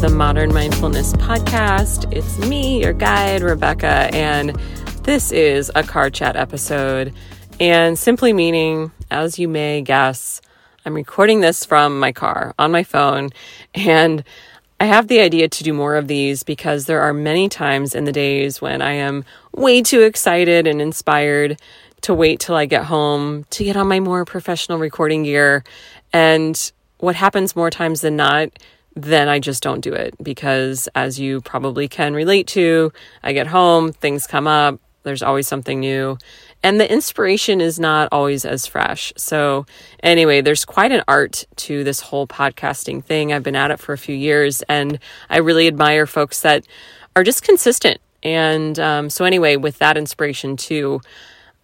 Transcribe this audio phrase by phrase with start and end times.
[0.00, 2.12] the Modern Mindfulness Podcast.
[2.12, 4.50] It's me, your guide, Rebecca, and
[5.02, 7.12] this is a car chat episode.
[7.58, 10.40] And simply meaning, as you may guess,
[10.84, 13.30] I'm recording this from my car on my phone.
[13.74, 14.22] And
[14.78, 18.04] I have the idea to do more of these because there are many times in
[18.04, 21.60] the days when I am way too excited and inspired
[22.02, 25.64] to wait till I get home to get on my more professional recording gear.
[26.12, 28.50] And what happens more times than not,
[29.02, 33.46] then I just don't do it because, as you probably can relate to, I get
[33.46, 36.18] home, things come up, there's always something new,
[36.62, 39.12] and the inspiration is not always as fresh.
[39.16, 39.64] So,
[40.02, 43.32] anyway, there's quite an art to this whole podcasting thing.
[43.32, 44.98] I've been at it for a few years, and
[45.30, 46.66] I really admire folks that
[47.16, 48.00] are just consistent.
[48.22, 51.00] And um, so, anyway, with that inspiration too,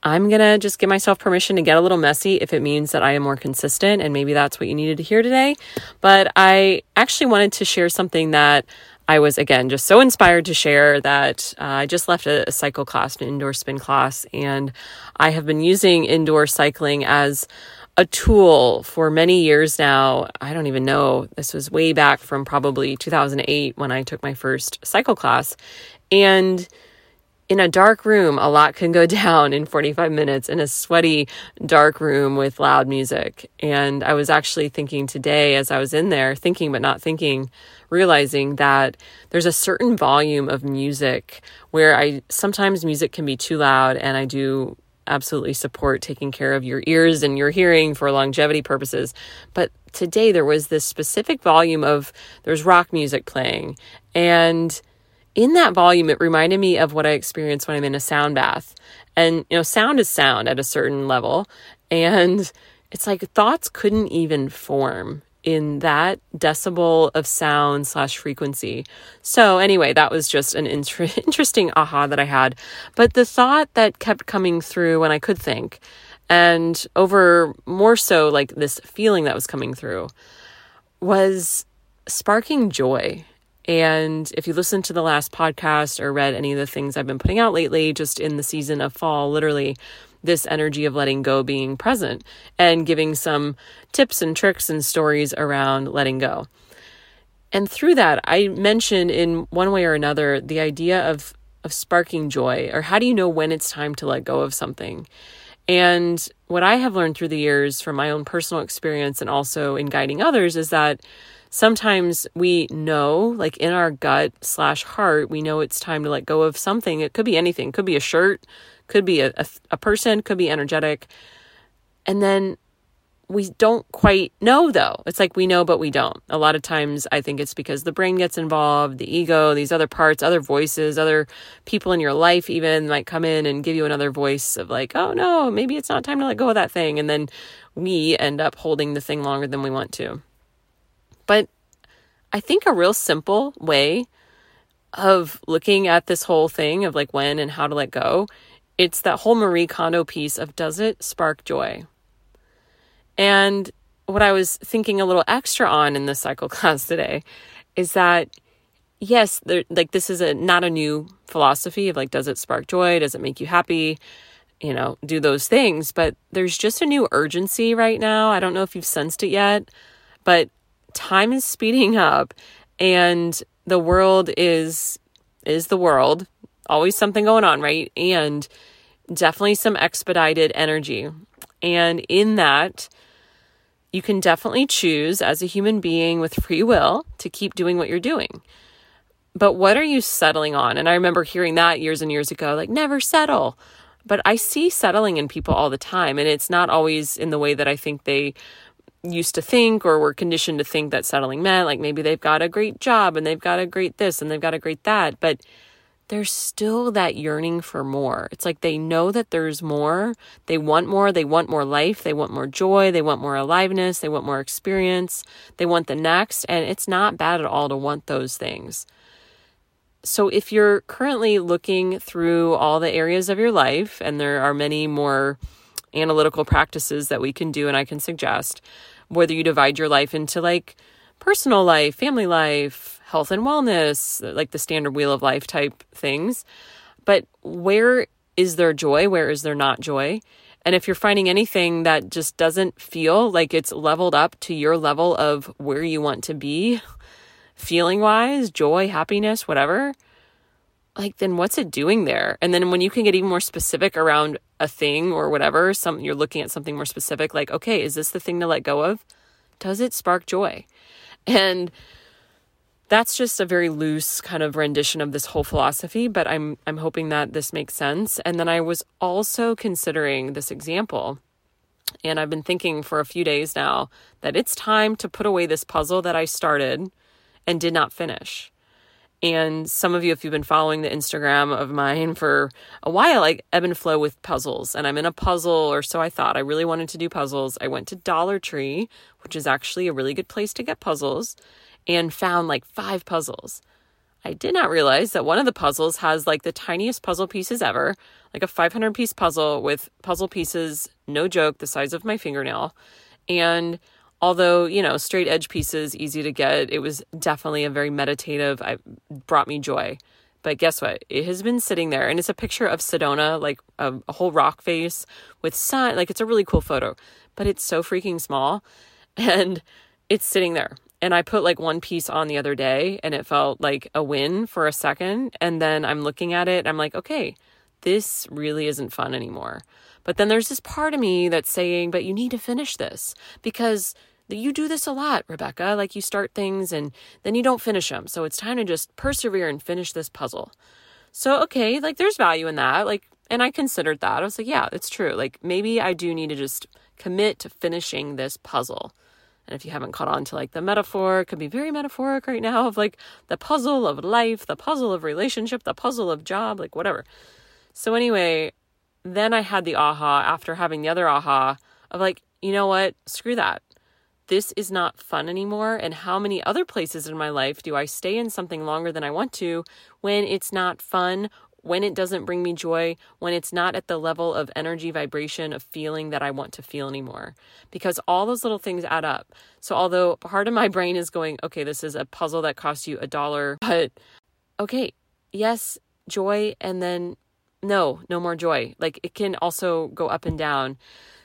[0.05, 2.93] I'm going to just give myself permission to get a little messy if it means
[2.93, 4.03] that I am more consistent.
[4.03, 5.57] And maybe that's what you needed to hear today.
[6.03, 8.67] But I actually wanted to share something that
[9.09, 12.53] I was, again, just so inspired to share that uh, I just left a, a
[12.53, 14.27] cycle class, an indoor spin class.
[14.33, 14.73] And
[15.17, 17.49] I have been using indoor cycling as
[17.97, 20.29] a tool for many years now.
[20.41, 21.29] I don't even know.
[21.37, 25.57] This was way back from probably 2008 when I took my first cycle class.
[26.11, 26.67] And
[27.49, 31.29] in a dark room, a lot can go down in 45 minutes in a sweaty,
[31.65, 33.51] dark room with loud music.
[33.61, 37.51] And I was actually thinking today, as I was in there, thinking but not thinking,
[37.91, 38.97] realizing that
[39.31, 44.17] there's a certain volume of music where I sometimes music can be too loud, and
[44.17, 49.13] I do absolutely support taking care of your ears and your hearing for longevity purposes.
[49.53, 52.11] But today there was this specific volume of
[52.45, 53.77] there's rock music playing
[54.15, 54.81] and
[55.35, 58.35] in that volume, it reminded me of what I experience when I'm in a sound
[58.35, 58.75] bath.
[59.17, 61.47] And, you know, sound is sound at a certain level.
[61.91, 62.51] And
[62.91, 68.85] it's like thoughts couldn't even form in that decibel of sound slash frequency.
[69.21, 72.57] So, anyway, that was just an inter- interesting aha that I had.
[72.97, 75.81] But the thought that kept coming through when I could think,
[76.31, 80.09] and over more so like this feeling that was coming through,
[81.01, 81.67] was
[82.07, 83.25] sparking joy
[83.67, 87.07] and if you listen to the last podcast or read any of the things I've
[87.07, 89.77] been putting out lately, just in the season of fall, literally
[90.23, 92.25] this energy of letting go being present
[92.59, 93.57] and giving some
[93.93, 96.47] tips and tricks and stories around letting go.
[97.53, 102.29] And through that, I mentioned in one way or another the idea of of sparking
[102.29, 105.07] joy or how do you know when it's time to let go of something?
[105.67, 109.77] And what I have learned through the years from my own personal experience and also
[109.77, 111.01] in guiding others is that
[111.55, 116.27] sometimes we know, like in our gut slash heart, we know it's time to let
[116.27, 116.99] go of something.
[116.99, 118.45] It could be anything, could be a shirt,
[118.89, 121.07] could be a, a, a person, could be energetic.
[122.07, 122.57] And then
[123.29, 125.01] we don't quite know though.
[125.07, 126.21] It's like we know, but we don't.
[126.29, 129.71] A lot of times I think it's because the brain gets involved, the ego, these
[129.71, 131.29] other parts, other voices, other
[131.67, 134.97] people in your life even might come in and give you another voice of like,
[134.97, 136.99] oh no, maybe it's not time to let go of that thing.
[136.99, 137.29] And then
[137.77, 140.21] we end up holding the thing longer than we want to.
[141.27, 141.49] But
[142.33, 144.07] I think a real simple way
[144.93, 148.27] of looking at this whole thing of like when and how to let go,
[148.79, 151.85] it's that whole Marie Kondo piece of does it spark joy?
[153.17, 153.71] And
[154.07, 157.23] what I was thinking a little extra on in the cycle class today
[157.77, 158.29] is that
[159.01, 162.67] yes, there, like this is a not a new philosophy of like does it spark
[162.67, 162.99] joy?
[162.99, 163.99] Does it make you happy?
[164.61, 168.31] You know, do those things, but there's just a new urgency right now.
[168.31, 169.71] I don't know if you've sensed it yet,
[170.23, 170.49] but
[170.95, 172.35] time is speeding up
[172.79, 174.99] and the world is
[175.47, 176.27] is the world.
[176.67, 177.93] Always something going on right?
[177.97, 178.47] And
[179.13, 181.11] definitely some expedited energy.
[181.63, 182.89] And in that
[183.93, 187.89] you can definitely choose as a human being with free will to keep doing what
[187.89, 188.43] you're doing.
[189.37, 190.77] But what are you settling on?
[190.77, 193.59] And i remember hearing that years and years ago like never settle.
[194.07, 197.39] But i see settling in people all the time and it's not always in the
[197.39, 198.35] way that i think they
[199.05, 202.41] used to think or were conditioned to think that settling meant like maybe they've got
[202.41, 205.21] a great job and they've got a great this and they've got a great that
[205.21, 205.41] but
[206.09, 208.29] there's still that yearning for more.
[208.31, 210.15] It's like they know that there's more.
[210.47, 211.13] They want more.
[211.13, 212.03] They want more life.
[212.03, 212.91] They want more joy.
[212.91, 214.01] They want more aliveness.
[214.01, 215.25] They want more experience.
[215.57, 216.45] They want the next.
[216.45, 218.87] And it's not bad at all to want those things.
[220.03, 224.53] So if you're currently looking through all the areas of your life, and there are
[224.53, 225.39] many more
[225.95, 228.61] analytical practices that we can do and I can suggest,
[229.09, 230.77] whether you divide your life into like
[231.19, 236.45] personal life, family life, health and wellness, like the standard wheel of life type things.
[237.05, 238.07] But where
[238.37, 239.09] is there joy?
[239.09, 240.21] Where is there not joy?
[240.65, 244.79] And if you're finding anything that just doesn't feel like it's leveled up to your
[244.79, 246.81] level of where you want to be,
[247.55, 249.93] feeling wise, joy, happiness, whatever,
[250.97, 252.39] like then what's it doing there?
[252.41, 256.01] And then when you can get even more specific around a thing or whatever, some
[256.01, 258.83] you're looking at something more specific like, okay, is this the thing to let go
[258.83, 259.05] of?
[259.59, 260.67] Does it spark joy?
[261.27, 261.71] And
[262.89, 266.77] that's just a very loose kind of rendition of this whole philosophy, but I'm I'm
[266.77, 268.19] hoping that this makes sense.
[268.21, 271.19] And then I was also considering this example
[272.03, 273.91] and I've been thinking for a few days now
[274.21, 276.91] that it's time to put away this puzzle that I started
[277.47, 278.51] and did not finish.
[279.25, 282.51] And some of you, if you've been following the Instagram of mine for
[282.83, 284.77] a while, like ebb and flow with puzzles.
[284.77, 286.37] And I'm in a puzzle, or so I thought.
[286.37, 287.57] I really wanted to do puzzles.
[287.59, 288.87] I went to Dollar Tree,
[289.21, 291.37] which is actually a really good place to get puzzles,
[291.89, 293.63] and found like five puzzles.
[294.27, 297.63] I did not realize that one of the puzzles has like the tiniest puzzle pieces
[297.63, 297.95] ever,
[298.35, 302.77] like a 500 piece puzzle with puzzle pieces, no joke, the size of my fingernail.
[303.27, 303.79] And
[304.25, 308.63] although, you know, straight edge pieces, easy to get, it was definitely a very meditative,
[308.63, 308.79] I
[309.27, 309.99] brought me joy.
[310.41, 311.05] But guess what?
[311.11, 314.33] It has been sitting there and it's a picture of Sedona, like a, a whole
[314.33, 315.05] rock face
[315.43, 315.97] with sun.
[315.97, 316.97] Like it's a really cool photo,
[317.37, 318.65] but it's so freaking small
[319.19, 319.61] and
[320.09, 323.27] it's sitting there and I put like one piece on the other day and it
[323.27, 325.37] felt like a win for a second.
[325.39, 327.37] And then I'm looking at it, I'm like, okay,
[327.83, 329.61] this really isn't fun anymore.
[330.03, 333.15] But then there's this part of me that's saying, but you need to finish this
[333.43, 333.95] because
[334.29, 335.75] you do this a lot, Rebecca.
[335.77, 336.93] Like you start things and
[337.23, 338.07] then you don't finish them.
[338.07, 340.53] So it's time to just persevere and finish this puzzle.
[341.13, 342.87] So, okay, like there's value in that.
[342.87, 344.23] Like, and I considered that.
[344.23, 345.13] I was like, yeah, it's true.
[345.13, 346.67] Like maybe I do need to just
[346.97, 348.93] commit to finishing this puzzle.
[349.47, 352.27] And if you haven't caught on to like the metaphor, it could be very metaphoric
[352.27, 352.97] right now of like
[353.29, 357.05] the puzzle of life, the puzzle of relationship, the puzzle of job, like whatever.
[357.75, 358.53] So, anyway,
[359.03, 361.59] then I had the aha after having the other aha
[361.91, 362.95] of like, you know what?
[363.07, 363.63] Screw that.
[364.29, 365.77] This is not fun anymore.
[365.77, 369.05] And how many other places in my life do I stay in something longer than
[369.05, 369.65] I want to
[370.01, 371.29] when it's not fun
[371.65, 375.53] when it doesn't bring me joy, when it's not at the level of energy, vibration,
[375.53, 377.35] of feeling that I want to feel anymore.
[377.71, 379.35] Because all those little things add up.
[379.61, 382.87] So, although part of my brain is going, okay, this is a puzzle that costs
[382.87, 383.93] you a dollar, but
[384.61, 384.93] okay,
[385.33, 385.79] yes,
[386.09, 387.17] joy, and then
[387.63, 388.75] no, no more joy.
[388.79, 390.77] Like it can also go up and down.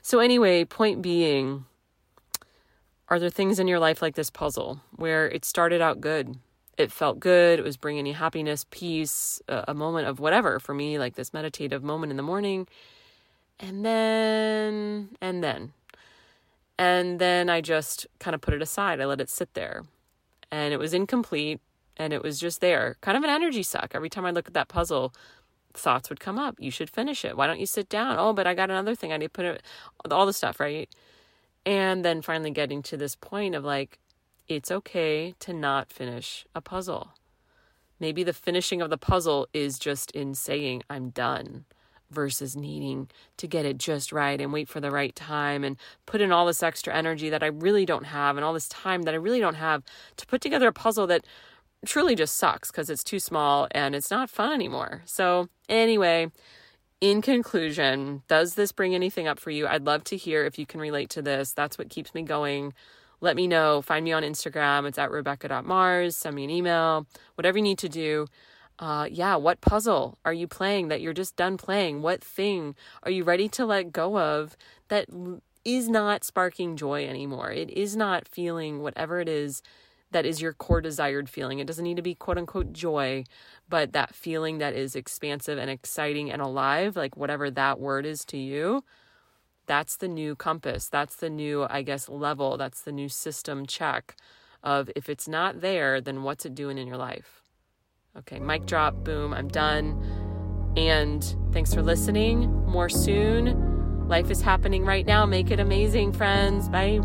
[0.01, 1.65] So, anyway, point being,
[3.09, 6.37] are there things in your life like this puzzle where it started out good?
[6.79, 7.59] it felt good.
[7.59, 11.83] It was bringing you happiness, peace, a, moment of whatever for me, like this meditative
[11.83, 12.67] moment in the morning.
[13.59, 15.73] And then, and then,
[16.77, 19.01] and then I just kind of put it aside.
[19.01, 19.83] I let it sit there.
[20.49, 21.59] And it was incomplete
[21.97, 22.95] and it was just there.
[23.01, 23.91] Kind of an energy suck.
[23.93, 25.13] Every time I look at that puzzle,
[25.73, 26.55] thoughts would come up.
[26.59, 27.35] You should finish it.
[27.35, 28.15] Why don't you sit down?
[28.17, 29.11] Oh, but I got another thing.
[29.11, 29.63] I need to put it,
[30.09, 30.89] all the stuff, right?
[31.65, 33.99] And then finally getting to this point of like,
[34.47, 37.13] it's okay to not finish a puzzle.
[37.99, 41.65] Maybe the finishing of the puzzle is just in saying, I'm done,
[42.09, 46.21] versus needing to get it just right and wait for the right time and put
[46.21, 49.13] in all this extra energy that I really don't have and all this time that
[49.13, 49.83] I really don't have
[50.17, 51.25] to put together a puzzle that
[51.85, 55.01] truly just sucks because it's too small and it's not fun anymore.
[55.05, 56.31] So, anyway,
[57.01, 59.67] in conclusion, does this bring anything up for you?
[59.67, 61.53] I'd love to hear if you can relate to this.
[61.53, 62.73] That's what keeps me going
[63.21, 63.81] let me know.
[63.81, 64.87] Find me on Instagram.
[64.87, 66.15] It's at rebecca.mars.
[66.15, 68.27] Send me an email, whatever you need to do.
[68.77, 72.01] Uh, yeah, what puzzle are you playing that you're just done playing?
[72.01, 74.55] What thing are you ready to let go of
[74.87, 75.07] that
[75.65, 77.51] is not sparking joy anymore?
[77.51, 79.61] It is not feeling whatever it is
[80.11, 81.59] that is your core desired feeling.
[81.59, 83.23] It doesn't need to be quote unquote joy,
[83.67, 88.25] but that feeling that is expansive and exciting and alive, like whatever that word is
[88.25, 88.83] to you
[89.69, 90.89] that's the new compass.
[90.89, 92.57] That's the new, I guess, level.
[92.57, 94.15] That's the new system check
[94.63, 97.43] of if it's not there, then what's it doing in your life?
[98.17, 100.73] Okay, mic drop, boom, I'm done.
[100.75, 101.23] And
[101.53, 102.51] thanks for listening.
[102.65, 104.07] More soon.
[104.07, 105.27] Life is happening right now.
[105.27, 106.67] Make it amazing, friends.
[106.67, 106.99] Bye.